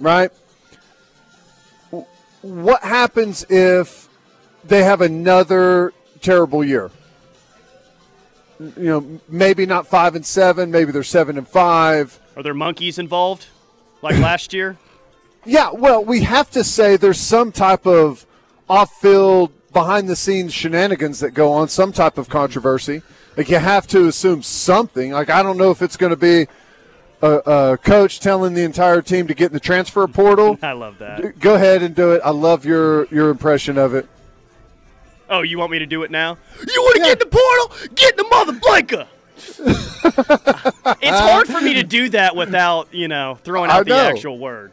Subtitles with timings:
[0.00, 0.30] right?
[2.42, 4.08] What happens if
[4.64, 6.90] they have another terrible year?
[8.58, 12.18] You know, maybe not five and seven, maybe they're seven and five.
[12.36, 13.46] Are there monkeys involved,
[14.02, 14.76] like last year?
[15.44, 18.26] Yeah, well, we have to say there's some type of
[18.68, 23.02] off-field, behind-the-scenes shenanigans that go on, some type of controversy.
[23.36, 25.12] Like you have to assume something.
[25.12, 26.46] Like I don't know if it's going to be
[27.22, 30.58] a, a, coach telling the entire team to get in the transfer portal.
[30.62, 31.38] I love that.
[31.38, 32.20] Go ahead and do it.
[32.24, 34.08] I love your your impression of it.
[35.28, 36.38] Oh, you want me to do it now?
[36.66, 37.08] You want to yeah.
[37.08, 37.94] get in the portal?
[37.94, 39.08] Get in the mother blanker.
[41.02, 44.72] it's hard for me to do that without, you know, throwing out the actual word.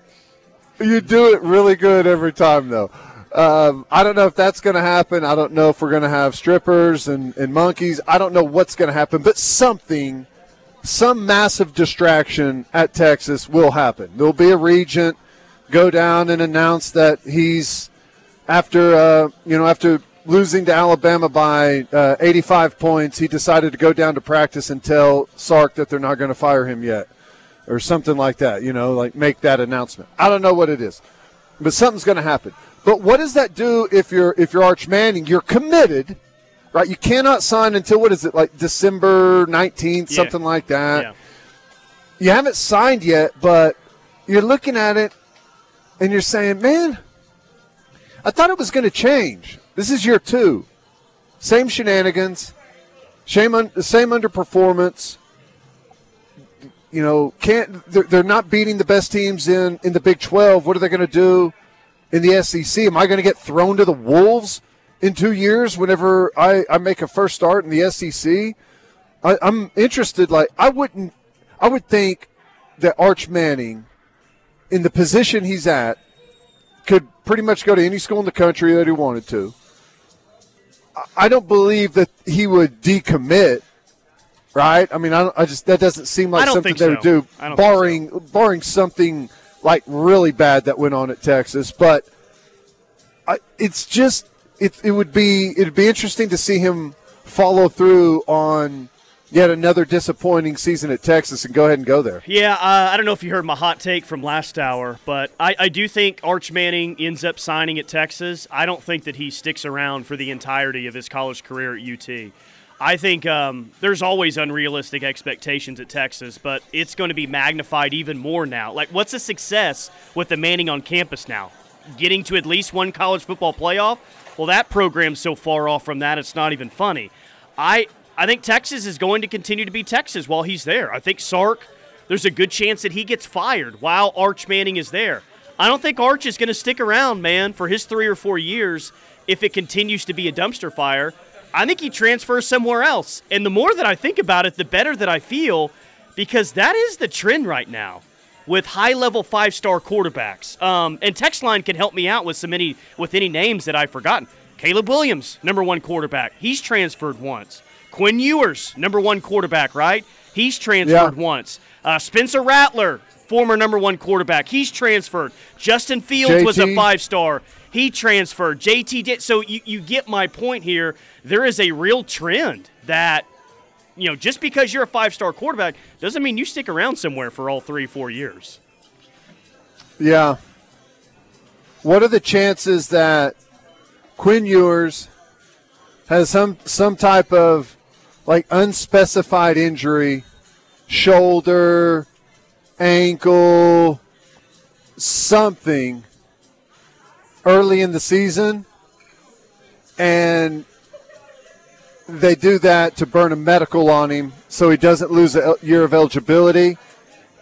[0.80, 2.92] You do it really good every time, though.
[3.34, 5.26] Um, I don't know if that's going to happen.
[5.26, 8.00] I don't know if we're going to have strippers and, and monkeys.
[8.08, 10.28] I don't know what's going to happen, but something,
[10.84, 14.12] some massive distraction at Texas will happen.
[14.16, 15.18] There'll be a regent
[15.72, 17.90] go down and announce that he's
[18.48, 23.78] after uh, you know after losing to Alabama by uh, 85 points, he decided to
[23.78, 27.08] go down to practice and tell Sark that they're not going to fire him yet,
[27.68, 28.62] or something like that.
[28.64, 30.10] You know, like make that announcement.
[30.20, 31.02] I don't know what it is,
[31.60, 32.54] but something's going to happen.
[32.86, 35.26] But what does that do if you're if you're Arch Manning?
[35.26, 36.18] You're committed,
[36.74, 36.90] right?
[36.90, 40.16] You cannot sign until what is it like December 19th, yeah.
[40.16, 41.04] something like that.
[41.04, 41.14] Yeah.
[42.20, 43.78] You haven't signed yet, but
[44.28, 45.14] you're looking at it
[46.00, 46.98] and you're saying, "Man,
[48.26, 50.66] I thought it was going to change." This is year two.
[51.40, 52.54] Same shenanigans,
[53.26, 55.18] same, un, same underperformance.
[56.92, 60.66] You know, can't they're, they're not beating the best teams in, in the Big 12.
[60.66, 61.52] What are they going to do
[62.12, 62.86] in the SEC?
[62.86, 64.62] Am I going to get thrown to the Wolves
[65.04, 68.56] in two years whenever I, I make a first start in the SEC?
[69.24, 70.32] I, I'm interested.
[70.32, 71.14] Like, I wouldn't,
[71.60, 72.28] I would think
[72.80, 73.86] that Arch Manning,
[74.72, 76.00] in the position he's at,
[76.88, 79.54] could pretty much go to any school in the country that he wanted to
[81.16, 83.62] I don't believe that he would decommit.
[84.54, 84.88] Right?
[84.94, 86.90] I mean, I, I just that doesn't seem like something they so.
[86.90, 88.20] would do, barring so.
[88.20, 89.30] barring something
[89.64, 91.72] like really bad that went on at Texas.
[91.72, 92.08] But
[93.28, 94.28] I, it's just
[94.64, 98.88] it, it would be it'd be interesting to see him follow through on
[99.30, 102.24] yet another disappointing season at Texas and go ahead and go there.
[102.26, 105.32] Yeah, uh, I don't know if you heard my hot take from last hour, but
[105.40, 108.48] I, I, do think Arch Manning ends up signing at Texas.
[108.52, 111.82] I don't think that he sticks around for the entirety of his college career at
[111.82, 112.32] UT.
[112.80, 117.94] I think um, there's always unrealistic expectations at Texas, but it's going to be magnified
[117.94, 118.72] even more now.
[118.72, 121.52] Like, what's a success with the Manning on campus now?
[121.98, 123.98] Getting to at least one college football playoff?
[124.38, 127.12] Well, that program's so far off from that, it's not even funny.
[127.58, 130.94] I I think Texas is going to continue to be Texas while he's there.
[130.94, 131.68] I think Sark,
[132.08, 135.24] there's a good chance that he gets fired while Arch Manning is there.
[135.58, 138.38] I don't think Arch is going to stick around, man, for his three or four
[138.38, 138.92] years
[139.28, 141.14] if it continues to be a dumpster fire.
[141.54, 143.22] I think he transfers somewhere else.
[143.32, 145.72] And the more that I think about it, the better that I feel
[146.16, 148.02] because that is the trend right now
[148.46, 150.62] with high level five star quarterbacks.
[150.62, 153.92] Um, and Textline can help me out with some any with any names that I've
[153.92, 154.28] forgotten.
[154.58, 156.34] Caleb Williams, number one quarterback.
[156.40, 157.62] He's transferred once.
[157.92, 160.06] Quinn Ewers, number one quarterback, right?
[160.34, 161.24] He's transferred yeah.
[161.24, 161.60] once.
[161.84, 165.32] Uh, Spencer Rattler, former number one quarterback, he's transferred.
[165.58, 166.46] Justin Fields JT.
[166.46, 167.42] was a five star.
[167.72, 168.60] He transferred.
[168.60, 169.22] JT did.
[169.22, 170.96] So you, you get my point here.
[171.24, 173.26] There is a real trend that,
[173.96, 177.32] you know, just because you're a five star quarterback doesn't mean you stick around somewhere
[177.32, 178.60] for all three, four years.
[180.00, 180.38] Yeah.
[181.84, 183.36] What are the chances that
[184.18, 185.10] Quinn Ewers
[186.08, 187.78] has some some type of
[188.26, 190.24] like unspecified injury,
[190.88, 192.08] shoulder,
[192.80, 194.00] ankle,
[194.98, 196.04] something
[197.46, 198.66] early in the season,
[199.98, 200.66] and
[202.08, 205.84] they do that to burn a medical on him so he doesn't lose a year
[205.84, 206.78] of eligibility,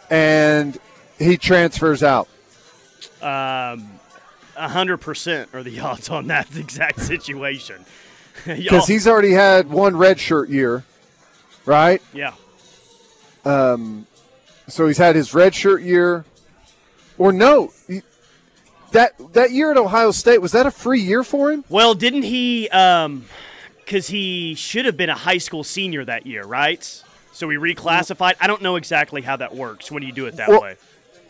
[0.10, 0.78] and
[1.18, 2.28] he transfers out.
[3.22, 4.00] Um,
[4.56, 7.86] hundred percent are the odds on that exact situation.
[8.46, 10.84] because he's already had one red shirt year,
[11.66, 12.02] right?
[12.14, 12.34] Yeah.
[13.44, 14.08] Um,
[14.68, 16.26] so he's had his red shirt year,
[17.18, 18.02] or no, he,
[18.92, 21.66] that that year at Ohio State was that a free year for him?
[21.70, 22.70] Well, didn't he?
[22.70, 23.26] Um,
[23.92, 26.82] because he should have been a high school senior that year, right?
[27.34, 28.36] So he reclassified.
[28.40, 30.78] I don't know exactly how that works when you do it that well, way.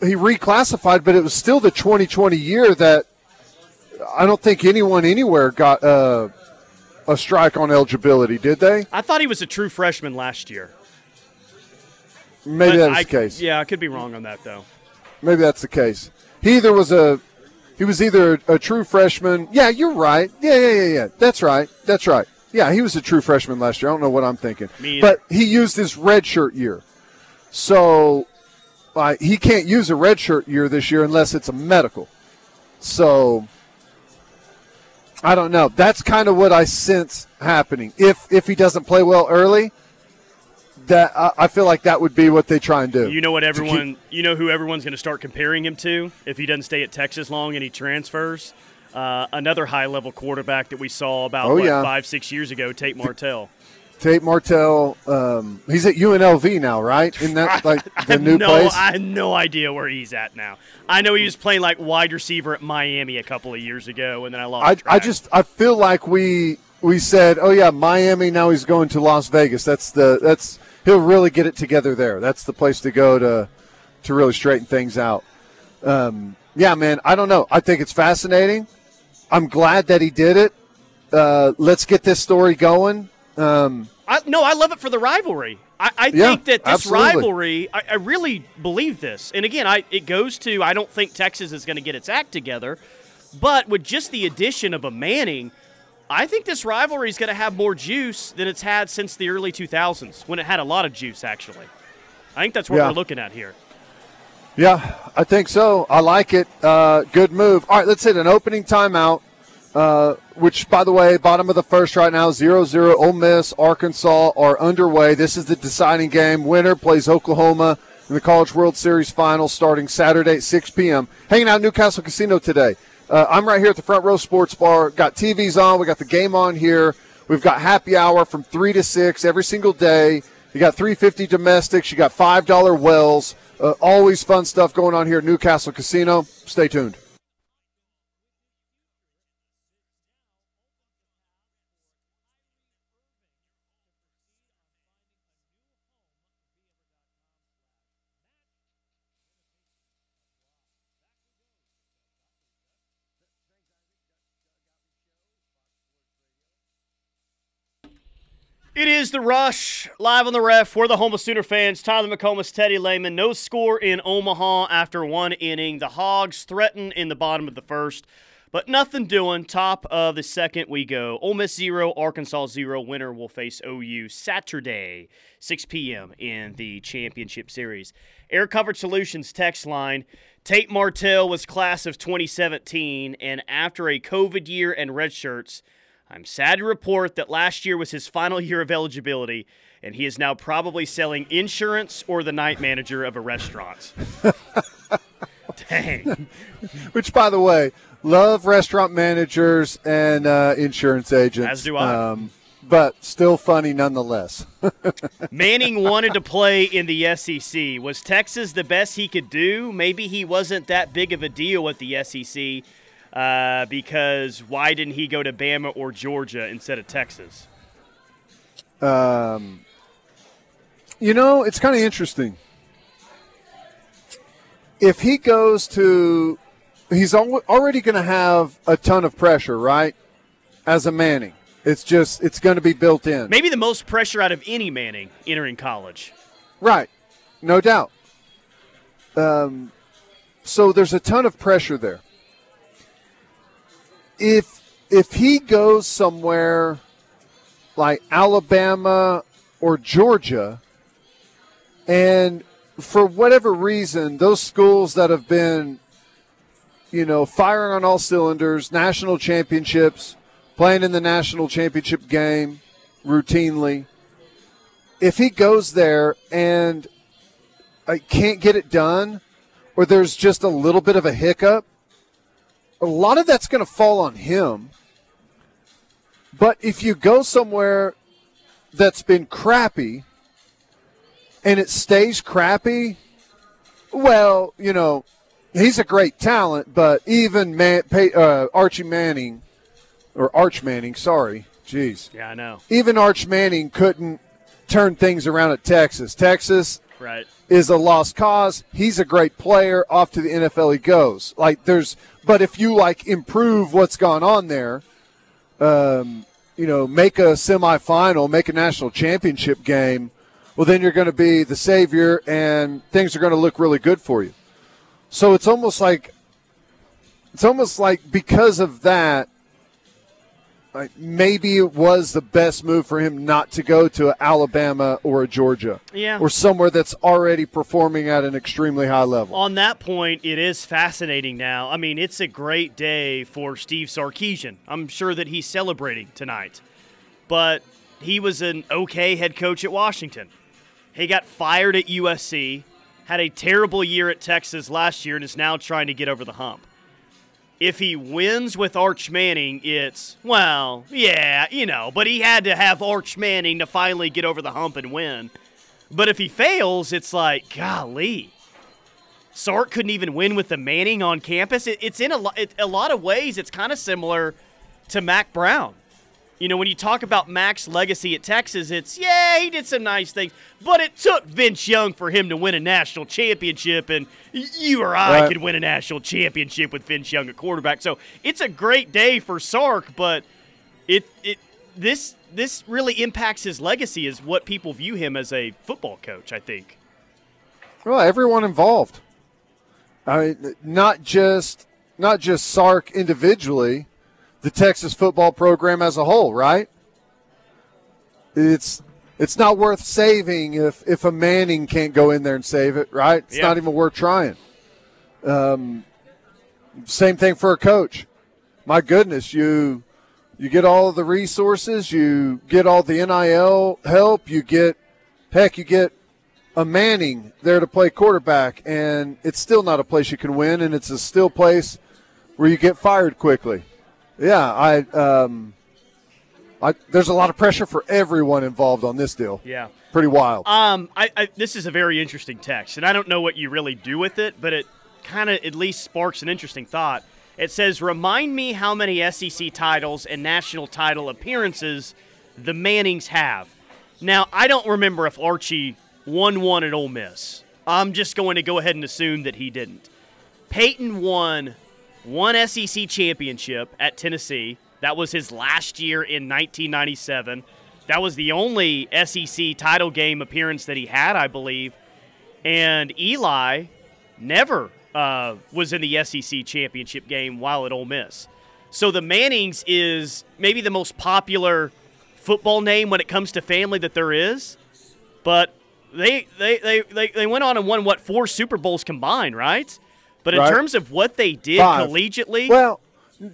[0.00, 3.06] He reclassified, but it was still the 2020 year that
[4.16, 5.82] I don't think anyone anywhere got.
[5.82, 6.28] Uh,
[7.08, 8.86] a strike on eligibility, did they?
[8.92, 10.70] I thought he was a true freshman last year.
[12.46, 13.40] Maybe but that's I, the case.
[13.40, 14.64] Yeah, I could be wrong on that though.
[15.20, 16.12] Maybe that's the case.
[16.40, 17.18] he either was a
[17.76, 19.48] he was either a, a true freshman.
[19.50, 20.30] Yeah, you're right.
[20.40, 21.08] Yeah, yeah, yeah, yeah.
[21.18, 21.68] That's right.
[21.86, 22.28] That's right.
[22.52, 23.90] Yeah, he was a true freshman last year.
[23.90, 24.68] I don't know what I'm thinking,
[25.00, 26.82] but he used his red shirt year,
[27.50, 28.26] so
[28.94, 32.08] uh, he can't use a red shirt year this year unless it's a medical.
[32.80, 33.48] So
[35.22, 35.68] I don't know.
[35.68, 37.92] That's kind of what I sense happening.
[37.96, 39.72] If if he doesn't play well early,
[40.88, 43.10] that I, I feel like that would be what they try and do.
[43.10, 45.76] You know what To keep- everyone, you know who everyone's going to start comparing him
[45.76, 48.52] to if he doesn't stay at Texas long and he transfers.
[48.94, 51.82] Uh, another high-level quarterback that we saw about Oh, what, yeah.
[51.82, 53.48] five, six years ago, Tate Martell.
[54.00, 57.14] Tate Martell, um, he's at UNLV now, right?
[57.22, 58.74] Isn't that like the new no, place?
[58.74, 60.58] I have no idea where he's at now.
[60.88, 64.24] I know he was playing like wide receiver at Miami a couple of years ago,
[64.24, 64.66] and then I lost.
[64.66, 64.94] I, track.
[64.94, 68.32] I just I feel like we we said, oh yeah, Miami.
[68.32, 69.64] Now he's going to Las Vegas.
[69.64, 72.18] That's the that's he'll really get it together there.
[72.18, 73.48] That's the place to go to
[74.02, 75.22] to really straighten things out.
[75.84, 76.98] Um, yeah, man.
[77.04, 77.46] I don't know.
[77.52, 78.66] I think it's fascinating.
[79.32, 80.52] I'm glad that he did it.
[81.12, 83.08] Uh, let's get this story going.
[83.36, 85.58] Um, I, no, I love it for the rivalry.
[85.80, 87.04] I, I Yeah, think that this absolutely.
[87.04, 89.32] rivalry, I, I really believe this.
[89.34, 92.08] And again, I it goes to I don't think Texas is going to get its
[92.10, 92.78] act together,
[93.40, 95.50] but with just the addition of a Manning,
[96.10, 99.30] I think this rivalry is going to have more juice than it's had since the
[99.30, 101.24] early 2000s when it had a lot of juice.
[101.24, 101.66] Actually,
[102.36, 102.88] I think that's what Yeah.
[102.88, 103.54] we're looking at here.
[104.56, 105.86] Yeah, I think so.
[105.88, 106.46] I like it.
[106.62, 107.64] Uh, good move.
[107.70, 109.22] All right, let's hit an opening timeout.
[109.74, 112.94] Uh, which, by the way, bottom of the first right now, 0 0.
[112.98, 115.14] Ole Miss, Arkansas are underway.
[115.14, 116.44] This is the deciding game.
[116.44, 117.78] Winner plays Oklahoma
[118.08, 121.08] in the College World Series final starting Saturday at 6 p.m.
[121.30, 122.74] Hanging out Newcastle Casino today.
[123.08, 124.90] Uh, I'm right here at the Front Row Sports Bar.
[124.90, 125.80] Got TVs on.
[125.80, 126.94] We got the game on here.
[127.28, 130.22] We've got happy hour from 3 to 6 every single day.
[130.52, 131.90] You got 350 domestics.
[131.90, 133.34] You got $5 wells.
[133.58, 136.22] Uh, always fun stuff going on here at Newcastle Casino.
[136.22, 136.96] Stay tuned.
[158.74, 161.82] It is the rush live on the ref for the home of Sooner fans.
[161.82, 163.14] Tyler McComas, Teddy Lehman.
[163.14, 165.78] No score in Omaha after one inning.
[165.78, 168.06] The Hogs threaten in the bottom of the first,
[168.50, 169.44] but nothing doing.
[169.44, 171.18] Top of the second, we go.
[171.20, 172.80] Ole Miss zero, Arkansas zero.
[172.80, 176.14] Winner will face OU Saturday, 6 p.m.
[176.18, 177.92] in the championship series.
[178.30, 180.06] Air Coverage Solutions text line.
[180.44, 185.62] Tate Martell was class of 2017, and after a COVID year and red shirts.
[186.12, 189.46] I'm sad to report that last year was his final year of eligibility,
[189.82, 193.94] and he is now probably selling insurance or the night manager of a restaurant.
[195.70, 196.28] Dang.
[196.92, 197.72] Which, by the way,
[198.02, 201.50] love restaurant managers and uh, insurance agents.
[201.50, 202.10] As do I.
[202.10, 202.30] Um,
[202.62, 204.46] but still funny nonetheless.
[205.30, 207.80] Manning wanted to play in the SEC.
[207.80, 209.72] Was Texas the best he could do?
[209.72, 212.62] Maybe he wasn't that big of a deal with the SEC
[213.12, 217.46] uh, because why didn't he go to Bama or Georgia instead of Texas?
[218.80, 219.60] Um,
[220.98, 222.36] you know, it's kind of interesting.
[224.80, 226.38] If he goes to,
[226.90, 229.94] he's al- already going to have a ton of pressure, right?
[230.66, 234.22] As a Manning, it's just it's going to be built in, Maybe the most pressure
[234.22, 236.12] out of any Manning entering college.
[236.60, 236.88] right?
[237.40, 237.90] No doubt.
[239.16, 239.72] Um,
[240.44, 242.00] so there's a ton of pressure there.
[244.18, 246.78] If if he goes somewhere
[247.76, 249.24] like Alabama
[249.60, 250.60] or Georgia,
[251.88, 252.44] and
[252.78, 255.78] for whatever reason, those schools that have been,
[256.90, 260.16] you know, firing on all cylinders, national championships,
[260.56, 262.60] playing in the national championship game
[263.04, 263.86] routinely,
[265.00, 266.86] if he goes there and
[267.86, 269.20] I can't get it done,
[269.74, 271.64] or there's just a little bit of a hiccup,
[272.82, 274.70] a lot of that's going to fall on him.
[276.38, 277.94] But if you go somewhere
[278.74, 280.04] that's been crappy
[281.44, 282.96] and it stays crappy,
[283.92, 285.04] well, you know,
[285.52, 289.42] he's a great talent, but even Man, uh, Archie Manning,
[290.14, 292.58] or Arch Manning, sorry, jeez, Yeah, I know.
[292.70, 294.20] even Arch Manning couldn't
[294.68, 296.14] turn things around at Texas.
[296.14, 297.26] Texas Right.
[297.50, 298.64] is a lost cause.
[298.72, 299.84] He's a great player.
[299.90, 301.34] Off to the NFL he goes.
[301.36, 304.82] Like there's, but if you like improve what's gone on there,
[305.60, 306.24] um,
[306.56, 310.10] you know, make a semifinal, make a national championship game,
[310.56, 313.78] well then you're going to be the savior, and things are going to look really
[313.78, 314.34] good for you.
[315.10, 316.14] So it's almost like
[317.34, 319.28] it's almost like because of that,
[320.74, 325.22] Uh, maybe it was the best move for him not to go to Alabama or
[325.22, 325.80] a Georgia.
[325.92, 326.18] Yeah.
[326.18, 329.36] Or somewhere that's already performing at an extremely high level.
[329.36, 331.68] On that point, it is fascinating now.
[331.68, 334.56] I mean, it's a great day for Steve Sarkisian.
[334.66, 336.62] I'm sure that he's celebrating tonight.
[337.28, 337.62] But
[338.00, 340.28] he was an okay head coach at Washington.
[340.94, 342.62] He got fired at USC,
[343.04, 346.24] had a terrible year at Texas last year, and is now trying to get over
[346.24, 346.66] the hump
[347.62, 352.56] if he wins with Arch Manning, it's, well, yeah, you know, but he had to
[352.56, 355.30] have Arch Manning to finally get over the hump and win.
[355.88, 358.32] But if he fails, it's like, golly.
[359.30, 361.68] Sark couldn't even win with the Manning on campus.
[361.68, 364.34] It, it's in a, it, a lot of ways, it's kind of similar
[364.88, 365.74] to Mack Brown.
[366.42, 369.84] You know, when you talk about Mack's legacy at Texas, it's, yeah, he did some
[369.84, 374.08] nice things, but it took Vince Young for him to win a national championship, and
[374.32, 375.28] you or I Right.
[375.28, 377.80] could win a national championship with Vince Young at quarterback.
[377.80, 380.24] So it's a great day for Sark, but
[380.88, 381.38] it, it,
[381.76, 386.32] this, this really impacts his legacy as what people view him as a football coach,
[386.32, 386.76] I think.
[387.84, 388.98] Well, everyone involved.
[390.08, 391.68] I mean, not just
[391.98, 393.86] not just Sark individually,
[394.42, 396.68] the Texas football program as a whole, right?
[398.34, 398.82] It's
[399.18, 402.92] it's not worth saving if if a Manning can't go in there and save it,
[402.92, 403.24] right?
[403.26, 403.48] It's Yeah.
[403.48, 404.36] not even worth trying.
[405.24, 405.84] Um,
[406.84, 408.06] same thing for a coach.
[408.66, 409.82] My goodness, you
[410.38, 414.76] you get all of the resources, you get all the NIL help, you get
[415.30, 415.92] heck, you get
[416.56, 420.60] a Manning there to play quarterback, and it's still not a place you can win,
[420.62, 421.78] and it's a still place
[422.36, 423.62] where you get fired quickly.
[424.18, 425.54] Yeah, I, um,
[426.62, 429.40] I there's a lot of pressure for everyone involved on this deal.
[429.44, 429.68] Yeah.
[429.92, 430.46] Pretty wild.
[430.46, 433.50] Um, I, I this is a very interesting text, and I don't know what you
[433.50, 434.66] really do with it, but it
[435.04, 437.04] kind of at least sparks an interesting thought.
[437.36, 441.94] It says, "Remind me how many SEC titles and national title appearances
[442.38, 443.48] the Mannings have."
[444.00, 445.76] Now, I don't remember if Archie
[446.06, 447.44] won one at Ole Miss.
[447.66, 449.88] I'm just going to go ahead and assume that he didn't.
[450.48, 451.54] Peyton won
[452.04, 454.58] one SEC championship at Tennessee.
[454.80, 457.44] That was his last year in 1997.
[457.86, 461.72] That was the only SEC title game appearance that he had, I believe.
[462.44, 463.64] And Eli
[464.18, 468.28] never uh, was in the SEC championship game while at Ole Miss.
[468.70, 471.70] So the Mannings is maybe the most popular
[472.16, 474.56] football name when it comes to family that there is.
[475.24, 475.54] But
[475.92, 479.78] they they, they, they, they went on and won what four Super Bowls combined, right?
[480.24, 480.50] But in Right.
[480.50, 481.88] terms of what they did Five.
[481.88, 482.80] collegiately, well,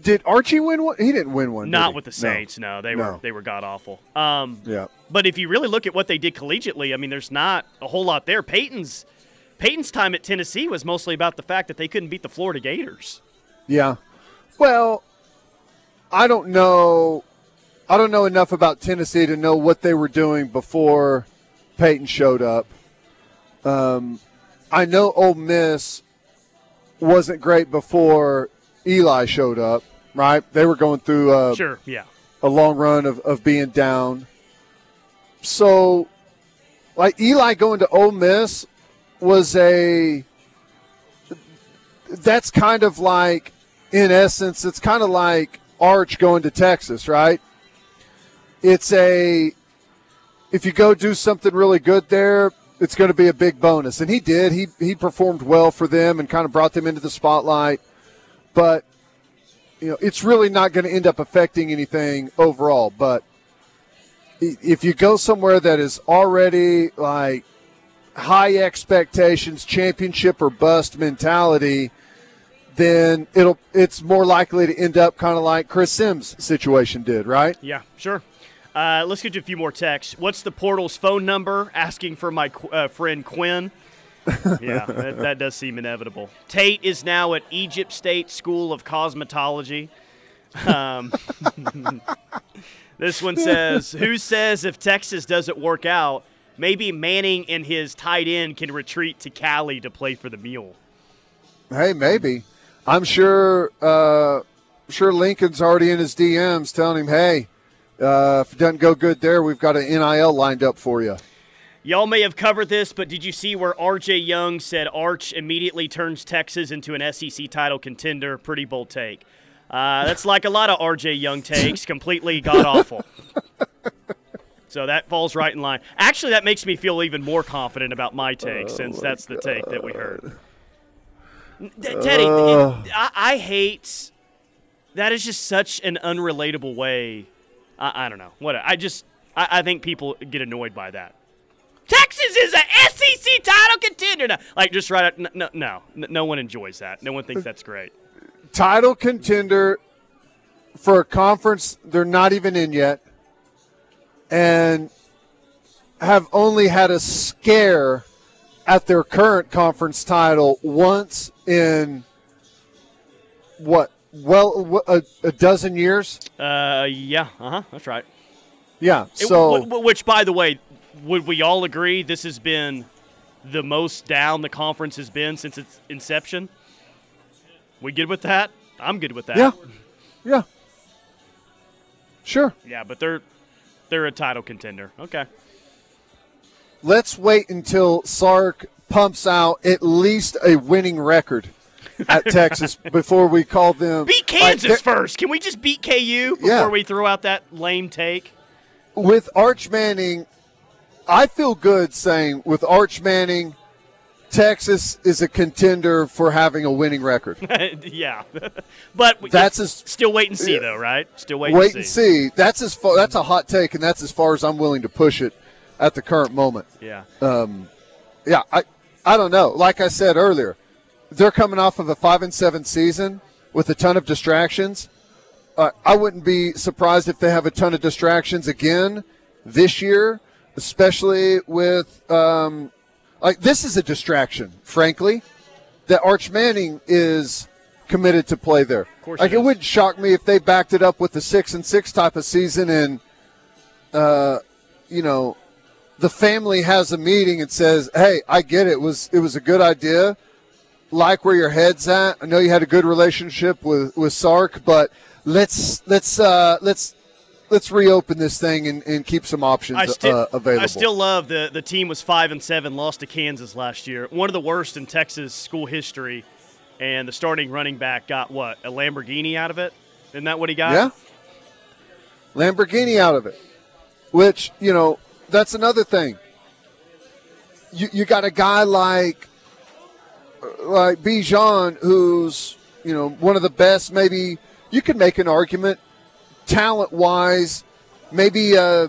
[0.03, 0.97] did Archie win one?
[0.99, 1.71] He didn't win one.
[1.71, 2.13] not with the No.
[2.13, 2.59] Saints.
[2.59, 3.13] No, they No.
[3.13, 4.01] were they were god awful.
[4.17, 4.87] Um, Yeah.
[5.11, 7.89] but if you really look at what they did collegiately, I mean, there's not a
[7.89, 8.43] whole lot there.
[8.43, 9.05] Peyton's
[9.59, 12.61] Peyton's time at Tennessee was mostly about the fact that they couldn't beat the Florida
[12.61, 13.21] Gators.
[13.67, 13.97] Yeah.
[14.57, 15.03] Well,
[16.13, 17.25] I don't know.
[17.89, 21.27] I don't know enough about Tennessee to know what they were doing before
[21.77, 22.67] Peyton showed up.
[23.65, 24.21] Um,
[24.71, 26.03] I know Ole Miss
[27.01, 28.51] wasn't great before
[28.87, 29.83] Eli showed up,
[30.15, 30.43] right?
[30.53, 32.05] They were going through a, Sure, yeah.
[32.43, 34.27] a long run of, of being down.
[35.43, 36.09] So,
[36.97, 38.67] like Eli going to Ole Miss
[39.21, 40.25] was a.
[42.11, 43.53] That's kind of like,
[43.93, 47.41] in essence, it's kind of like Arch going to Texas, right?
[48.63, 49.53] It's a.
[50.51, 54.01] If you go do something really good there, it's going to be a big bonus,
[54.01, 54.53] and he did.
[54.53, 57.81] He he performed well for them and kind of brought them into the spotlight,
[58.55, 58.85] but
[59.81, 62.93] you know, it's really not going to end up affecting anything overall.
[62.97, 63.23] But
[64.41, 67.45] if you go somewhere that is already like
[68.15, 71.91] high expectations, championship or bust mentality,
[72.77, 77.27] then it'll it's more likely to end up kind of like Chris Simms' situation did,
[77.27, 77.57] right?
[77.61, 78.23] Yeah, sure.
[78.79, 80.17] Uh, let's get to a few more texts.
[80.21, 81.73] What's the portal's phone number?
[81.75, 83.73] Asking for my qu- uh, friend Quinn.
[84.61, 86.31] yeah, that, that does seem inevitable.
[86.47, 89.89] Tate is now at Egypt State School of Cosmetology.
[90.65, 91.13] Um,
[92.99, 96.23] this one says, "Who says if Texas doesn't work out,
[96.57, 100.77] maybe Manning and his tight end can retreat to Cali to play for the Mule?"
[101.69, 102.45] Hey, maybe.
[102.87, 103.73] I'm sure.
[103.83, 104.43] Uh,
[104.89, 107.49] sure, Lincoln's already in his DMs telling him, "Hey,
[108.01, 111.17] uh, if it doesn't go good there, we've got an NIL lined up for you."
[111.83, 115.89] Y'all may have covered this, but did you see where RJ Young said Arch immediately
[115.89, 118.37] turns Texas into an SEC title contender?
[118.37, 119.23] Pretty bold take.
[119.71, 123.05] Uh, that's like a lot of RJ Young takes, completely god awful.
[124.69, 125.81] So that falls right in line.
[125.97, 129.65] Actually, that makes me feel even more confident about my take, since that's the take
[129.67, 130.39] that we heard.
[131.81, 134.13] Teddy, it, I, I, hate
[134.95, 137.27] that is just such an unrelatable way.
[137.79, 138.33] I, I don't know.
[138.39, 139.05] What I just
[139.37, 141.15] I, I, think people get annoyed by that.
[141.87, 144.37] Texas is a SEC title contender.
[144.57, 145.05] Like just right.
[145.05, 147.03] Up, no, no, no one enjoys that.
[147.03, 147.93] No one thinks that's great.
[148.53, 149.79] Title contender
[150.77, 153.03] for a conference they're not even in yet,
[154.31, 154.91] and
[156.01, 158.05] have only had a scare
[158.67, 162.05] at their current conference title once in
[163.59, 166.21] what well a, a dozen years?
[166.39, 168.05] Uh yeah uh-huh that's right.
[168.81, 170.59] Yeah so it, w- which by the way
[171.05, 172.85] would we all agree this has been
[173.45, 176.49] the most down the conference has been since its inception?
[177.81, 178.51] We good with that?
[178.81, 179.37] I'm good with that.
[179.37, 179.53] Yeah
[180.25, 180.43] yeah.
[182.25, 182.55] Sure.
[182.67, 183.23] Yeah but they're
[183.89, 184.93] they're a title contender.
[184.99, 185.25] Okay.
[186.83, 191.49] Let's wait until Sark pumps out at least a winning record
[192.09, 194.07] at Texas before we call them.
[194.07, 195.19] Beat Kansas like, first.
[195.19, 196.69] Can we just beat KU before yeah.
[196.69, 198.33] we throw out that lame take?
[198.95, 200.27] With Arch Manning,
[201.09, 203.55] I feel good saying with Arch Manning,
[204.31, 207.39] Texas is a contender for having a winning record.
[207.85, 208.25] yeah,
[208.95, 210.61] but that's as, still wait and see yeah.
[210.61, 211.09] though, right?
[211.19, 211.55] Still wait.
[211.55, 212.25] Wait and see.
[212.25, 212.37] and see.
[212.37, 212.97] That's as far.
[212.97, 215.33] That's a hot take, and that's as far as I'm willing to push it
[215.81, 216.67] at the current moment.
[216.81, 217.05] Yeah.
[217.23, 217.69] Um,
[218.27, 218.43] yeah.
[218.53, 218.65] I
[219.05, 219.51] I don't know.
[219.51, 220.57] Like I said earlier,
[221.11, 223.21] they're coming off of a five and seven season
[223.53, 224.89] with a ton of distractions.
[225.57, 229.03] Uh, I wouldn't be surprised if they have a ton of distractions again
[229.45, 230.21] this year,
[230.57, 232.71] especially with um,
[233.21, 235.23] like this is a distraction, frankly.
[235.89, 237.49] That Arch Manning is
[237.89, 238.87] committed to play there.
[239.07, 241.91] like it, wouldn't shock me if they backed it up with the six and six
[241.91, 243.01] type of season and
[243.95, 244.39] uh,
[244.91, 245.37] you know
[245.99, 248.73] the family has a meeting and says, "Hey, I get it.
[248.73, 250.17] it was it was a good idea.
[250.91, 252.17] Like where your head's at.
[252.23, 254.91] I know you had a good relationship with with Sark, but
[255.25, 256.95] let's let's uh, let's
[257.51, 260.63] let's reopen this thing and, and keep some options I still, uh, available.
[260.63, 264.09] I still love the the team was five and seven, lost to Kansas last year,
[264.11, 266.25] one of the worst in Texas school history,
[266.81, 269.73] and the starting running back got what a Lamborghini out of it.
[270.13, 270.73] Isn't that what he got?
[270.73, 270.91] Yeah,
[272.35, 273.39] Lamborghini out of it.
[274.11, 276.19] Which you know that's another thing.
[277.73, 279.28] You, you got a guy like
[280.63, 283.93] like Bijan, who's you know one of the best.
[283.93, 284.39] Maybe
[284.71, 285.79] you could make an argument,
[286.47, 287.65] talent wise,
[288.13, 288.89] maybe uh,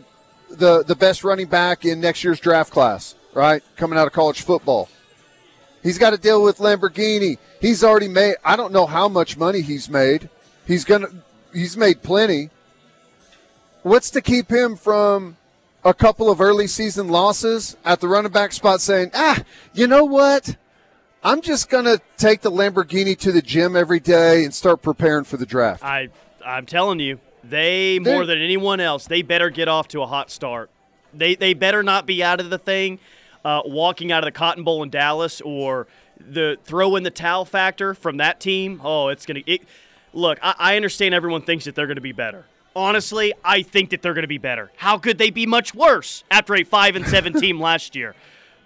[0.49, 3.15] the the best running back in next year's draft class.
[3.33, 4.89] Right, coming out of college football.
[5.83, 7.37] He's got to deal with Lamborghini.
[7.61, 8.35] He's already made.
[8.43, 10.29] I don't know how much money he's made.
[10.65, 11.07] He's gonna.
[11.53, 12.49] He's made plenty.
[13.83, 15.37] What's to keep him from
[15.83, 19.41] a couple of early season losses at the running back spot saying, ah,
[19.73, 20.57] you know what?
[21.23, 25.25] I'm just going to take the Lamborghini to the gym every day and start preparing
[25.25, 25.83] for the draft.
[25.83, 26.09] I,
[26.45, 30.31] I'm telling you, they, more than anyone else, they better get off to a hot
[30.31, 30.69] start.
[31.13, 32.99] They, they better not be out of the thing,
[33.43, 35.87] uh, walking out of the Cotton Bowl in Dallas or
[36.19, 38.79] the throw in the towel factor from that team.
[38.83, 39.59] Oh, it's going to.
[40.13, 43.89] Look, I, I understand everyone thinks that they're going to be better honestly, I think
[43.89, 44.71] that they're going to be better.
[44.77, 48.15] How could they be much worse after a 5 and 7 team last year?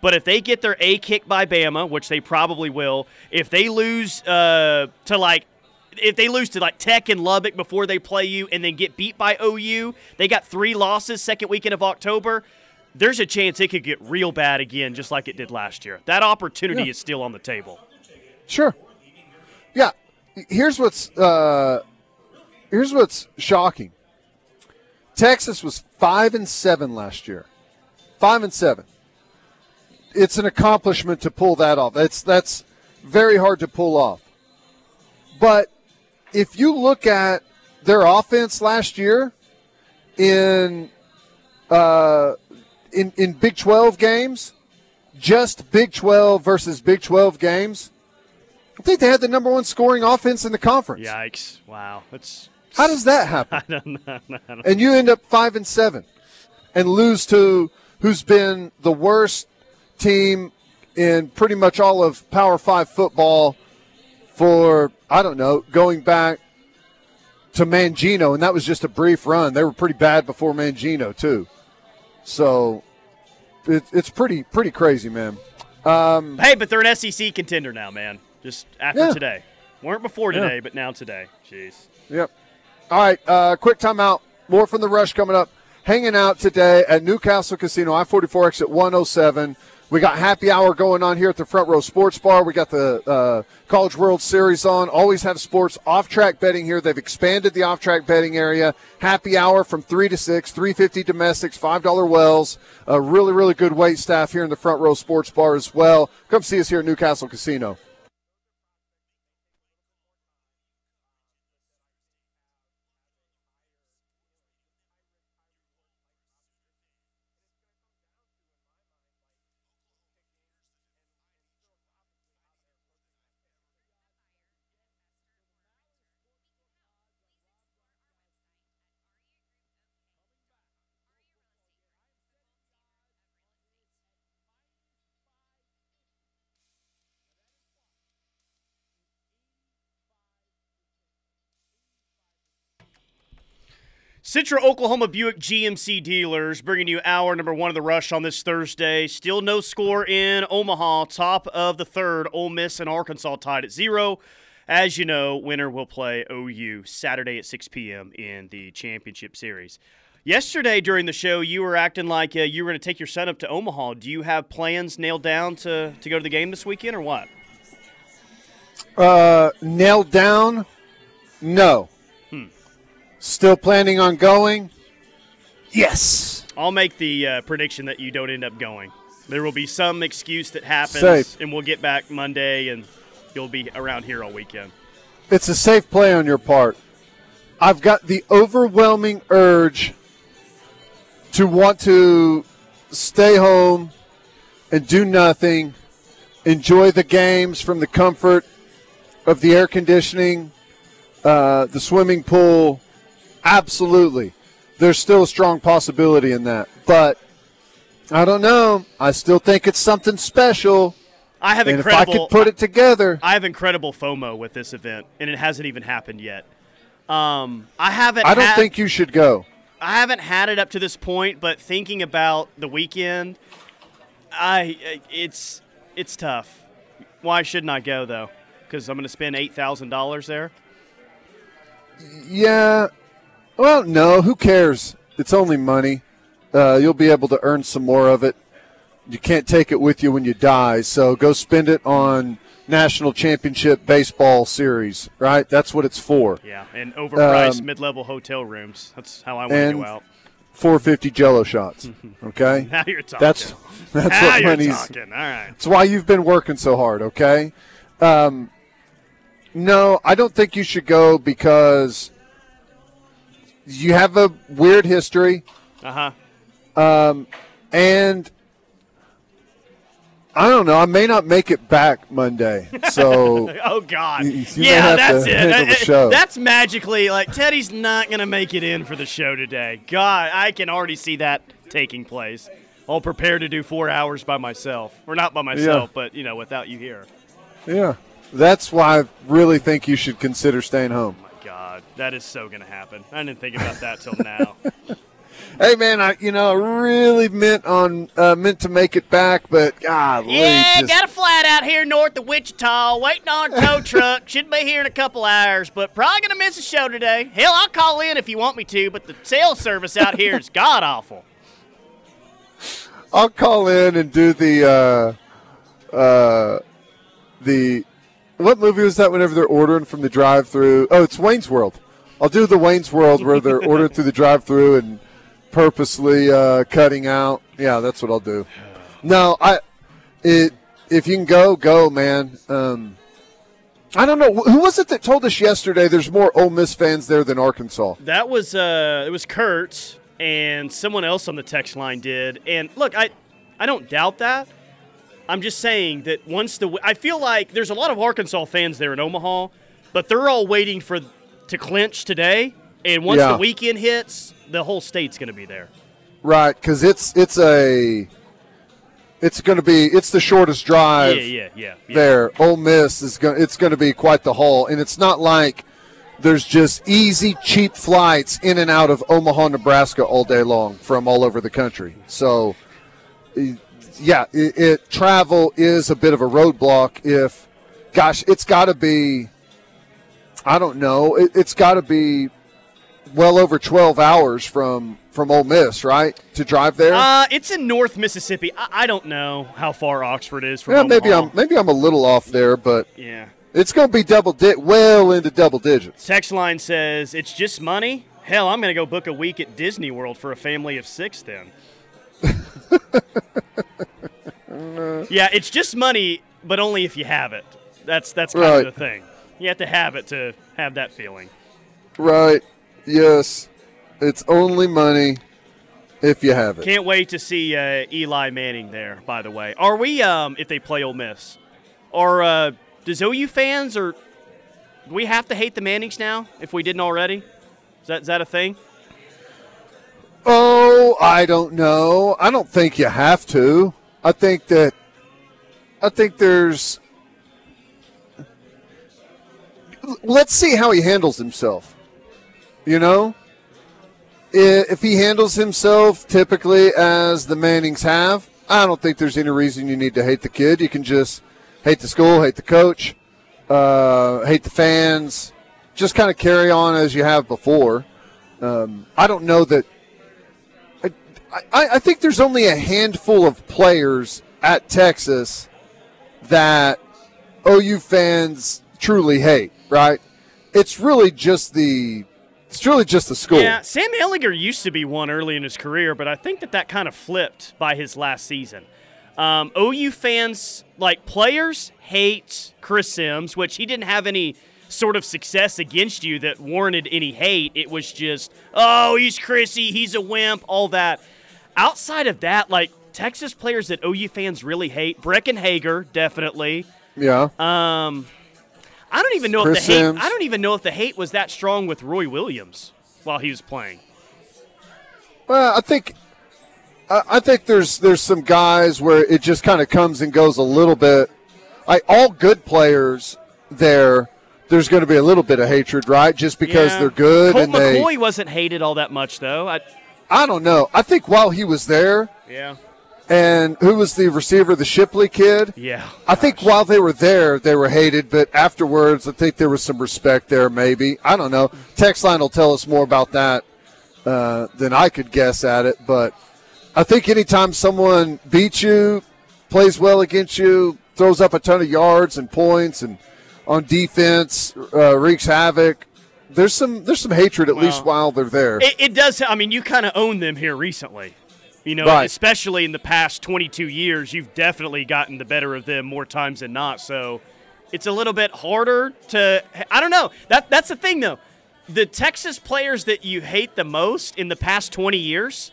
[0.04, 3.70] But if they get their A kick by Bama, which they probably will, if they
[3.70, 5.46] lose uh, to like
[5.94, 8.98] if they lose to like Tech and Lubbock before they play you and then get
[8.98, 12.44] beat by OU, they got three losses second weekend of October.
[12.94, 16.02] There's a chance it could get real bad again, just like it did last year.
[16.04, 16.90] That opportunity yeah.
[16.90, 17.80] is still on the table.
[18.46, 18.76] Sure.
[19.74, 19.92] Yeah.
[20.50, 21.82] Here's what's uh,
[22.70, 23.94] here's what's shocking.
[25.16, 27.46] Texas was five and seven last year.
[28.20, 28.84] Five and seven.
[30.16, 31.94] It's an accomplishment to pull that off.
[31.94, 32.64] That's that's
[33.04, 34.22] very hard to pull off.
[35.40, 35.72] But
[36.32, 37.44] if you look at
[37.84, 39.34] their offense last year
[40.18, 40.90] in
[41.70, 42.34] uh,
[42.92, 44.54] in in Big Twelve games,
[45.20, 47.92] just Big Twelve versus Big Twelve games,
[48.80, 51.08] I think they had the number one scoring offense in the conference.
[51.08, 51.58] Yikes!
[51.68, 53.58] Wow, that's how does that happen?
[53.68, 54.20] I don't know.
[54.48, 56.06] I don't and you end up five and seven,
[56.74, 59.48] and lose to who's been the worst
[59.98, 60.52] team
[60.96, 63.56] in pretty much all of Power Five football
[64.34, 66.40] for I don't know, going back
[67.54, 69.54] to Mangino, and that was just a brief run.
[69.54, 71.48] They were pretty bad before Mangino too,
[72.24, 72.84] so
[73.68, 75.38] it, it's pretty pretty crazy, man.
[75.86, 78.20] Um, hey, but they're an SEC contender now, man.
[78.42, 79.14] Just after yeah.
[79.14, 79.44] today,
[79.82, 80.62] weren't before today, yeah.
[80.62, 81.28] but now today.
[81.50, 81.88] Jeez.
[82.10, 82.32] Yep.
[82.92, 84.22] All right, uh, quick timeout.
[84.48, 85.50] More from the rush coming up.
[85.84, 89.58] Hanging out today at Newcastle Casino, I 44 exit 107
[89.94, 92.44] We got happy hour going on here at the Front Row Sports Bar.
[92.44, 94.90] We got the uh, College World Series on.
[94.90, 96.82] Always have sports off track betting here.
[96.82, 98.74] They've expanded the off track betting area.
[98.98, 100.52] Happy hour from three to six.
[100.52, 102.58] Three fifty domestics, five dollar wells.
[102.88, 106.10] A really really good wait staff here in the Front Row Sports Bar as well.
[106.28, 107.78] Come see us here at Newcastle Casino.
[144.24, 148.42] Citra Oklahoma Buick GMC dealers bringing you hour number one of the rush on this
[148.42, 149.06] Thursday.
[149.06, 151.06] Still no score in Omaha.
[151.06, 154.20] Top of the third, Ole Miss and Arkansas tied at zero.
[154.66, 158.14] As you know, winner will play OU Saturday at 6 p.m.
[158.18, 159.78] in the championship series.
[160.24, 163.08] Yesterday during the show, you were acting like uh, you were going to take your
[163.08, 163.96] son up to Omaha.
[163.96, 167.02] Do you have plans nailed down to, to go to the game this weekend or
[167.02, 167.28] what?
[168.96, 170.66] Uh, nailed down?
[171.42, 171.90] No.
[173.24, 174.70] Still planning on going?
[175.72, 176.46] Yes.
[176.58, 178.92] I'll make the uh, prediction that you don't end up going.
[179.30, 181.40] There will be some excuse that happens, Safe.
[181.40, 182.84] and we'll get back Monday, and
[183.34, 184.74] you'll be around here all weekend.
[185.32, 186.76] It's a safe play on your part.
[187.62, 189.94] I've got the overwhelming urge
[191.32, 192.44] to want to
[192.92, 193.92] stay home
[194.70, 195.76] and do nothing,
[196.44, 198.46] enjoy the games from the comfort
[199.26, 200.52] of the air conditioning,
[201.24, 202.82] uh, the swimming pool.
[203.44, 204.34] Absolutely.
[204.80, 206.70] There's still a strong possibility in that.
[206.86, 207.18] But
[208.12, 208.86] I don't know.
[209.00, 210.96] I still think it's something special.
[211.42, 212.28] I have And if I incredible.
[212.28, 215.84] could put it together, I have incredible FOMO with this event, and it hasn't even
[215.84, 216.46] happened yet.
[217.10, 218.26] Um, I haven't.
[218.26, 219.46] I don't had- think you should go.
[219.82, 223.38] I haven't had it up to this point, but thinking about the weekend,
[224.32, 225.62] I it's
[225.98, 226.62] it's tough.
[227.22, 228.30] Why shouldn't I go though?
[228.66, 230.52] Because I'm going to spend eight thousand dollars there.
[232.26, 232.88] Yeah.
[233.58, 234.22] Well, no.
[234.22, 234.96] Who cares?
[235.18, 236.02] It's only money.
[236.54, 238.36] Uh, you'll be able to earn some more of it.
[239.08, 242.38] You can't take it with you when you die, so go spend it on
[242.70, 245.10] national championship baseball series.
[245.20, 245.48] Right?
[245.50, 246.40] That's what it's for.
[246.44, 248.94] Yeah, and overpriced Um, mid-level hotel rooms.
[248.96, 250.04] That's how I want to go out.
[250.54, 251.90] 450 Jello shots.
[252.24, 252.68] Okay.
[252.72, 253.20] Now you're talking.
[253.20, 253.54] That's
[253.92, 254.78] that's now what you're money's.
[254.78, 255.12] talking.
[255.12, 255.48] All right.
[255.50, 257.52] That's why you've been working so hard, okay?
[258.00, 258.50] Um,
[259.54, 262.12] no, I don't think you should go because
[263.66, 265.44] you have a weird history,
[265.84, 266.12] Uh
[266.76, 267.16] huh.
[267.72, 268.30] and
[270.36, 270.76] I don't know.
[270.78, 274.26] I may not make it back Monday, so Oh God.
[274.26, 275.88] You- you yeah, that's it.
[275.88, 276.10] That-.
[276.10, 279.82] That's magically like Teddy's not gonna make it in for the show today.
[279.88, 282.50] God, I can already see that taking place.
[282.90, 286.36] I'll prepare to do four hours by myself, or not by myself, but you know,
[286.36, 287.06] without you here.
[287.68, 287.96] yeah,
[288.34, 291.16] that's why I really think you should consider staying home.
[291.44, 293.04] My God, that is so gonna happen.
[293.12, 294.56] I didn't think about that till now.
[295.60, 299.50] Hey, man, I you know I really meant on uh, meant to make it back,
[299.50, 303.62] but God, yeah, just, got a flat out here north of Wichita, waiting on a
[303.62, 304.28] tow truck.
[304.30, 307.30] Should be here in a couple hours, but probably gonna miss a show today.
[307.34, 310.38] Hell, I'll call in if you want me to, but the sales service out here
[310.38, 311.24] is god awful.
[313.12, 315.18] I'll call in and do the
[315.92, 316.60] uh, uh,
[317.42, 317.86] the
[318.44, 319.12] what movie was that?
[319.12, 321.80] Whenever they're ordering from the drive-through, oh, it's Wayne's World.
[322.22, 325.00] I'll do the Wayne's World where they're ordering through the drive-through and
[325.52, 327.42] purposely uh, cutting out.
[327.58, 328.46] Yeah, that's what I'll do.
[329.02, 329.60] No, I
[330.24, 330.54] it
[330.90, 332.38] if you can go, go, man.
[332.50, 332.98] Um,
[333.96, 335.88] I don't know who was it that told us yesterday.
[335.88, 337.96] There's more Ole Miss fans there than Arkansas.
[338.02, 342.42] That was uh, it was Kurt and someone else on the text line did.
[342.48, 343.10] And look, I
[343.60, 344.48] I don't doubt that.
[345.28, 348.78] I'm just saying that once the I feel like there's a lot of Arkansas fans
[348.78, 349.48] there in Omaha,
[349.94, 351.00] but they're all waiting for
[351.48, 352.54] to clinch today.
[352.86, 353.34] And once Yeah.
[353.34, 355.70] the weekend hits, the whole state's going to be there.
[356.22, 358.08] Right, because it's it's a
[359.22, 361.16] it's going to be it's the shortest drive.
[361.16, 361.74] Yeah, yeah, yeah.
[361.88, 361.96] yeah.
[361.96, 362.32] there.
[362.40, 363.42] Ole Miss is going.
[363.42, 365.64] It's going to be quite the haul, and it's not like
[366.20, 371.08] there's just easy, cheap flights in and out of Omaha, Nebraska all day long from
[371.08, 371.96] all over the country.
[372.08, 372.56] So,
[374.00, 377.06] yeah, it, it travel is a bit of a roadblock.
[377.06, 377.48] If,
[377.94, 379.30] gosh, it's got to be.
[380.46, 381.16] I don't know.
[381.16, 382.30] It, it's got to be
[383.14, 386.20] well over 12 hours from from Ole Miss, right?
[386.34, 386.94] To drive there.
[386.94, 388.52] Uh, it's in North Mississippi.
[388.58, 390.74] I, I don't know how far Oxford is from.
[390.74, 391.00] yeah, Omaha.
[391.00, 393.28] maybe I'm maybe I'm a little off there, but Yeah.
[393.54, 396.06] it's going to be double di- well into double digits.
[396.06, 398.06] Text line says it's just money.
[398.24, 401.22] Hell, I'm gonna go book a week at Disney World for a family of six.
[401.22, 401.52] Then.
[405.10, 407.46] yeah, it's just money, but only if you have it.
[407.86, 408.68] That's that's kind Right.
[408.68, 409.04] of the thing.
[409.40, 411.30] You have to have it to have that feeling.
[411.98, 412.42] Right.
[412.86, 413.50] Yes.
[414.02, 415.18] It's only money
[416.02, 416.66] if you have it.
[416.66, 419.02] Can't wait to see uh, Eli Manning there.
[419.06, 420.02] By the way, are we?
[420.02, 421.38] Um, if they play Ole Miss,
[421.92, 422.52] or uh,
[422.86, 423.94] does OU fans or
[424.88, 426.28] do we have to hate the Mannings now?
[426.42, 427.18] If we didn't already,
[427.82, 428.56] is that is that a thing?
[431.00, 432.16] I don't know.
[432.20, 433.74] I don't think you have to.
[434.04, 434.74] I think that
[435.82, 436.80] I think there's
[440.04, 441.76] let's see how he handles himself.
[442.66, 443.14] You know?
[444.32, 449.68] If he handles himself typically as the Mannings have, I don't think there's any reason
[449.68, 450.60] you need to hate the kid.
[450.60, 451.22] You can just
[451.64, 452.96] hate the school, hate the coach,
[453.50, 455.34] uh, hate the fans,
[455.76, 457.86] just kind of carry on as you have before.
[458.42, 459.66] Um, I don't know that
[461.34, 465.50] I, I think there's only a handful of players at Texas
[466.24, 466.80] that
[467.48, 470.00] OU fans truly hate, right?
[470.54, 472.06] It's really just the
[472.50, 473.42] it's really just the school.
[473.42, 476.52] Yeah, Sam Ehlinger used to be one early in his career, but I think that
[476.52, 478.66] that kind of flipped by his last season.
[479.18, 484.36] Um, OU fans, like players, hate Chris Simms, which he didn't have any
[484.70, 487.52] sort of success against you that warranted any hate.
[487.56, 491.02] It was just, oh, he's Chrissy, he's a wimp, all that.
[491.56, 496.66] Outside of that, like Texas players that OU fans really hate, Breckyn Hager, definitely.
[496.96, 497.24] Yeah.
[497.40, 498.06] Um,
[498.92, 499.80] I don't even know Chris if the hate.
[499.80, 500.00] Simms.
[500.02, 502.72] I don't even know if the hate was that strong with Roy Williams
[503.04, 503.80] while he was playing.
[505.28, 505.96] Well, I think
[506.90, 510.38] I, I think there's there's some guys where it just kind of comes and goes
[510.38, 511.10] a little bit.
[511.68, 513.18] Like all good players
[513.50, 514.10] there,
[514.50, 516.16] there's going to be a little bit of hatred, right?
[516.16, 516.80] Just because Yeah.
[516.80, 517.80] they're good Colt and they.
[517.80, 519.48] McCoy wasn't hated all that much though.
[519.48, 519.62] I,
[520.10, 520.70] I don't know.
[520.74, 522.56] I think while he was there, yeah,
[523.10, 525.54] and who was the receiver, the Shipley kid?
[525.56, 525.90] yeah.
[526.08, 529.62] I think while they were there, they were hated, but afterwards, I think there was
[529.62, 530.50] some respect there.
[530.50, 531.52] Maybe I don't know.
[531.76, 533.44] Text line will tell us more about that
[534.06, 535.78] uh, than I could guess at it.
[535.86, 536.14] But
[536.76, 539.04] I think anytime someone beats you,
[539.50, 542.98] plays well against you, throws up a ton of yards and points, and
[543.48, 545.86] on defense uh, wreaks havoc,
[546.36, 548.58] there's some there's some hatred at least while they're there.
[548.60, 549.22] It, it does.
[549.22, 551.14] I mean, you kind of own them here recently.
[551.64, 552.04] You know, Right.
[552.06, 556.42] especially in the past 22 years, you've definitely gotten the better of them more times
[556.42, 556.82] than not.
[556.82, 557.22] So
[557.72, 559.44] it's a little bit harder to.
[559.72, 560.12] I don't know.
[560.28, 561.20] That that's the thing though.
[561.70, 565.52] The Texas players that you hate the most in the past 20 years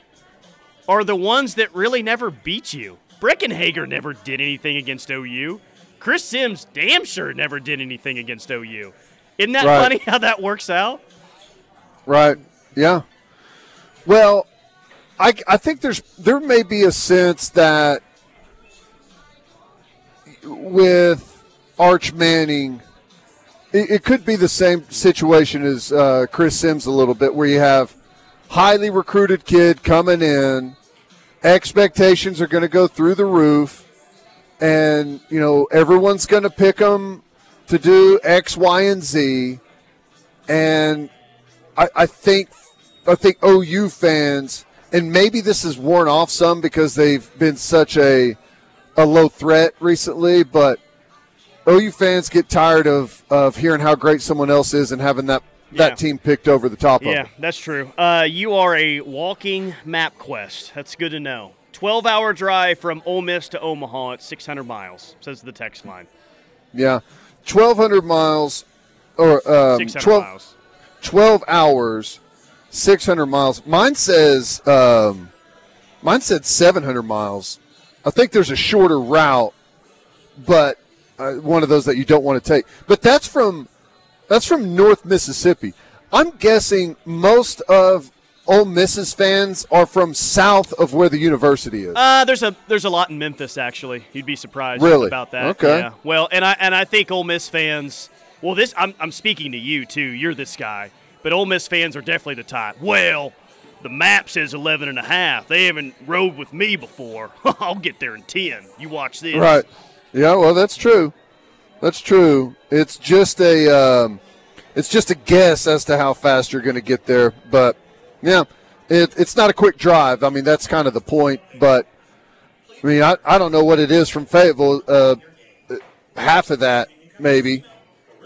[0.88, 2.98] are the ones that really never beat you.
[3.20, 5.60] Breckyn Hager never did anything against OU.
[6.00, 8.92] Chris Simms damn sure never did anything against OU.
[9.40, 9.82] Isn't that Right.
[9.82, 11.00] funny how that works out?
[12.04, 12.36] Right.
[12.76, 13.02] Yeah.
[14.04, 14.46] Well,
[15.18, 18.02] I, I think there's there may be a sense that
[20.44, 21.42] with
[21.78, 22.82] Arch Manning,
[23.72, 27.48] it, it could be the same situation as uh, Chris Simms a little bit, where
[27.48, 27.96] you have
[28.48, 30.76] highly recruited kid coming in,
[31.42, 33.86] expectations are going to go through the roof,
[34.60, 37.22] and you know everyone's going to pick them
[37.70, 39.58] to do X, Y, and Z,
[40.48, 41.08] and
[41.76, 42.50] I, I think
[43.06, 47.96] I think OU fans, and maybe this has worn off some because they've been such
[47.96, 48.36] a
[48.96, 50.78] a low threat recently, but
[51.68, 55.42] OU fans get tired of, of hearing how great someone else is and having that
[55.70, 55.88] Yeah.
[55.90, 57.92] that team picked over the top Yeah, that's true.
[57.96, 60.72] Uh, you are a walking MapQuest.
[60.74, 61.52] That's good to know.
[61.72, 66.08] 12 hour drive from Ole Miss to Omaha at 600 miles, says the text line.
[66.74, 67.00] Yeah,
[67.46, 68.64] twelve hundred miles
[69.16, 70.54] or um, 12, miles.
[71.02, 72.20] 12 hours,
[72.70, 73.64] six hundred miles.
[73.66, 75.30] Mine says um,
[76.02, 77.58] mine said seven hundred miles.
[78.04, 79.52] I think there's a shorter route,
[80.46, 80.78] but
[81.18, 82.64] uh, one of those that you don't want to take.
[82.86, 83.68] But that's from
[84.28, 85.74] that's from North Mississippi.
[86.12, 88.10] I'm guessing most of
[88.50, 91.94] Ole Miss's fans are from south of where the university is.
[91.94, 94.04] Uh, there's a there's a lot in Memphis actually.
[94.12, 95.06] You'd be surprised Really?
[95.06, 95.44] about that.
[95.50, 95.78] Okay.
[95.78, 95.92] Yeah.
[96.02, 98.10] Well, and I and I think Ole Miss fans.
[98.42, 100.00] Well, this I'm I'm speaking to you too.
[100.00, 100.90] You're this guy,
[101.22, 102.80] but Ole Miss fans are definitely the type.
[102.80, 103.32] Well,
[103.82, 105.46] the map says 11 and a half.
[105.46, 107.30] They haven't rode with me before.
[107.60, 108.64] I'll get there in 10.
[108.78, 109.36] You watch this.
[109.36, 109.64] Right.
[110.12, 111.12] Yeah, well, that's true.
[111.80, 112.56] That's true.
[112.70, 113.68] It's just a.
[113.70, 114.18] Um,
[114.74, 117.32] it's just a guess as to how fast you're going to get there.
[117.50, 117.76] But
[118.22, 118.44] yeah,
[118.88, 120.22] it, it's not a quick drive.
[120.22, 121.40] I mean, that's kind of the point.
[121.58, 121.86] But
[122.82, 124.82] I mean, I, I don't know what it is from Fayetteville.
[124.86, 125.16] Uh,
[126.16, 126.88] half of that
[127.20, 127.64] maybe.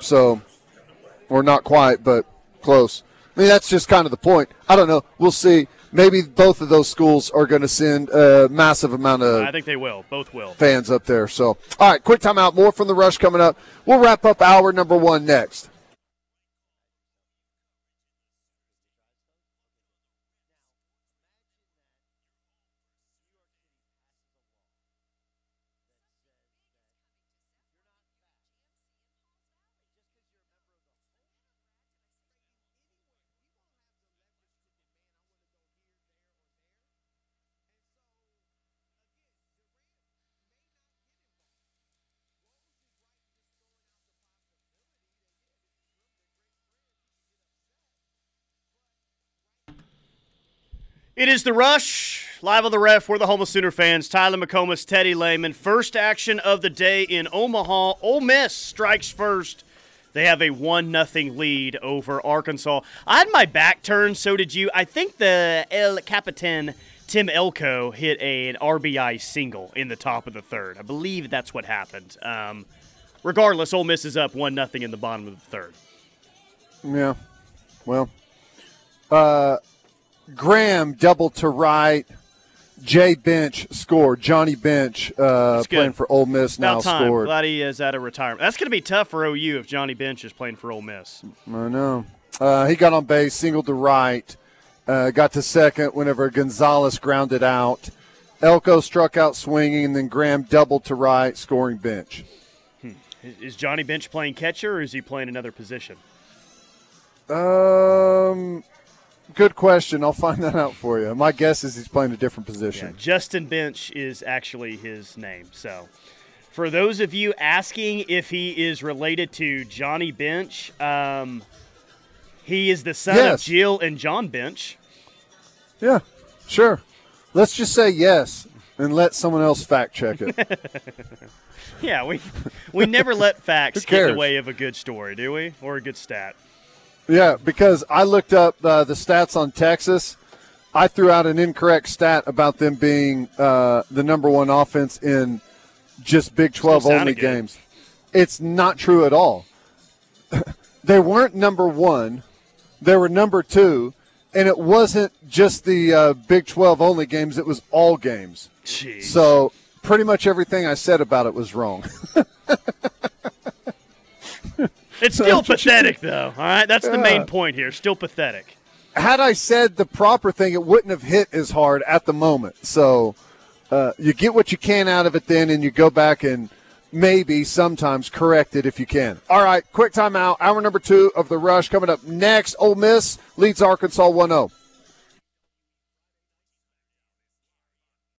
[0.00, 0.40] So,
[1.28, 2.26] or not quite, but
[2.62, 3.02] close.
[3.36, 4.48] I mean, that's just kind of the point.
[4.68, 5.04] I don't know.
[5.18, 5.68] We'll see.
[5.92, 9.42] Maybe both of those schools are going to send a massive amount of.
[9.42, 10.04] I think they will.
[10.10, 10.52] Both will.
[10.54, 11.28] Fans up there.
[11.28, 12.54] So, all right, quick timeout.
[12.54, 13.56] More from the rush coming up.
[13.86, 15.70] We'll wrap up hour number one next.
[51.16, 52.26] It is the rush.
[52.42, 54.08] Live on the ref, we're the Homeless Sooner fans.
[54.08, 55.52] Tyler McComas, Teddy Lehman.
[55.52, 57.92] First action of the day in Omaha.
[58.02, 59.62] Ole Miss strikes first.
[60.12, 62.80] They have a one nothing lead over Arkansas.
[63.06, 64.72] I had my back turned, so did you.
[64.74, 66.74] I think the El Capitan
[67.06, 70.78] Tim Elko hit a, an RBI single in the top of the third.
[70.78, 72.16] I believe that's what happened.
[72.22, 72.66] Um,
[73.22, 75.74] regardless, Ole Miss is up one nothing in the bottom of the third.
[76.82, 77.14] Yeah.
[77.86, 78.10] Well,
[79.12, 79.58] uh,
[80.34, 82.06] Graham double to right.
[82.82, 84.20] Jay Bench scored.
[84.20, 87.04] Johnny Bench uh, playing for Ole Miss now time.
[87.04, 87.26] scored.
[87.26, 88.40] Glad he is out of retirement.
[88.40, 91.22] That's going to be tough for OU if Johnny Bench is playing for Ole Miss.
[91.46, 92.04] I know.
[92.40, 94.36] Uh, he got on base, singled to right,
[94.88, 97.90] uh, got to second whenever Gonzalez grounded out.
[98.42, 102.24] Elko struck out swinging, and then Graham doubled to right, scoring Bench.
[103.40, 105.96] Is Johnny Bench playing catcher or is he playing another position?
[107.30, 108.62] Um,
[109.32, 110.04] good question.
[110.04, 111.14] I'll find that out for you.
[111.14, 112.94] My guess is he's playing a different Yeah, position.
[112.98, 115.48] Justin Bench is actually his name.
[115.52, 115.88] So,
[116.50, 121.42] for those of you asking if he is related to Johnny Bench, um,
[122.44, 124.76] he is the son of Jill and John Bench.
[125.80, 126.00] Yeah,
[126.46, 126.82] sure.
[127.32, 128.46] Let's just say yes
[128.78, 130.70] and let someone else fact check it.
[131.82, 132.20] Yeah, we
[132.72, 135.54] we never let facts get in the way of a good story, do we?
[135.60, 136.36] Or a good stat.
[137.08, 140.16] Yeah, because I looked up uh, the stats on Texas.
[140.74, 145.40] I threw out an incorrect stat about them being uh, the number one offense in
[146.02, 147.58] just Big 12 only games.
[148.12, 149.46] It's not true at all.
[150.84, 152.22] they weren't number one,
[152.82, 153.94] they were number two,
[154.34, 158.50] and it wasn't just the uh, Big 12 only games, it was all games.
[158.64, 159.04] Jeez.
[159.04, 161.84] So pretty much everything I said about it was wrong.
[165.00, 166.32] it's still That's what you- pathetic, though.
[166.36, 167.72] All right, that's the main point here.
[167.72, 168.56] Still pathetic.
[168.94, 172.64] Had I said the proper thing, it wouldn't have hit as hard at the moment.
[172.64, 173.16] So
[173.70, 176.48] uh, you get what you can out of it then, and you go back and
[176.92, 179.20] maybe sometimes correct it if you can.
[179.28, 180.36] All right, quick timeout.
[180.38, 182.54] Hour number two of the rush coming up next.
[182.60, 184.10] Ole Miss leads Arkansas oh.
[184.10, 184.50] 1 0.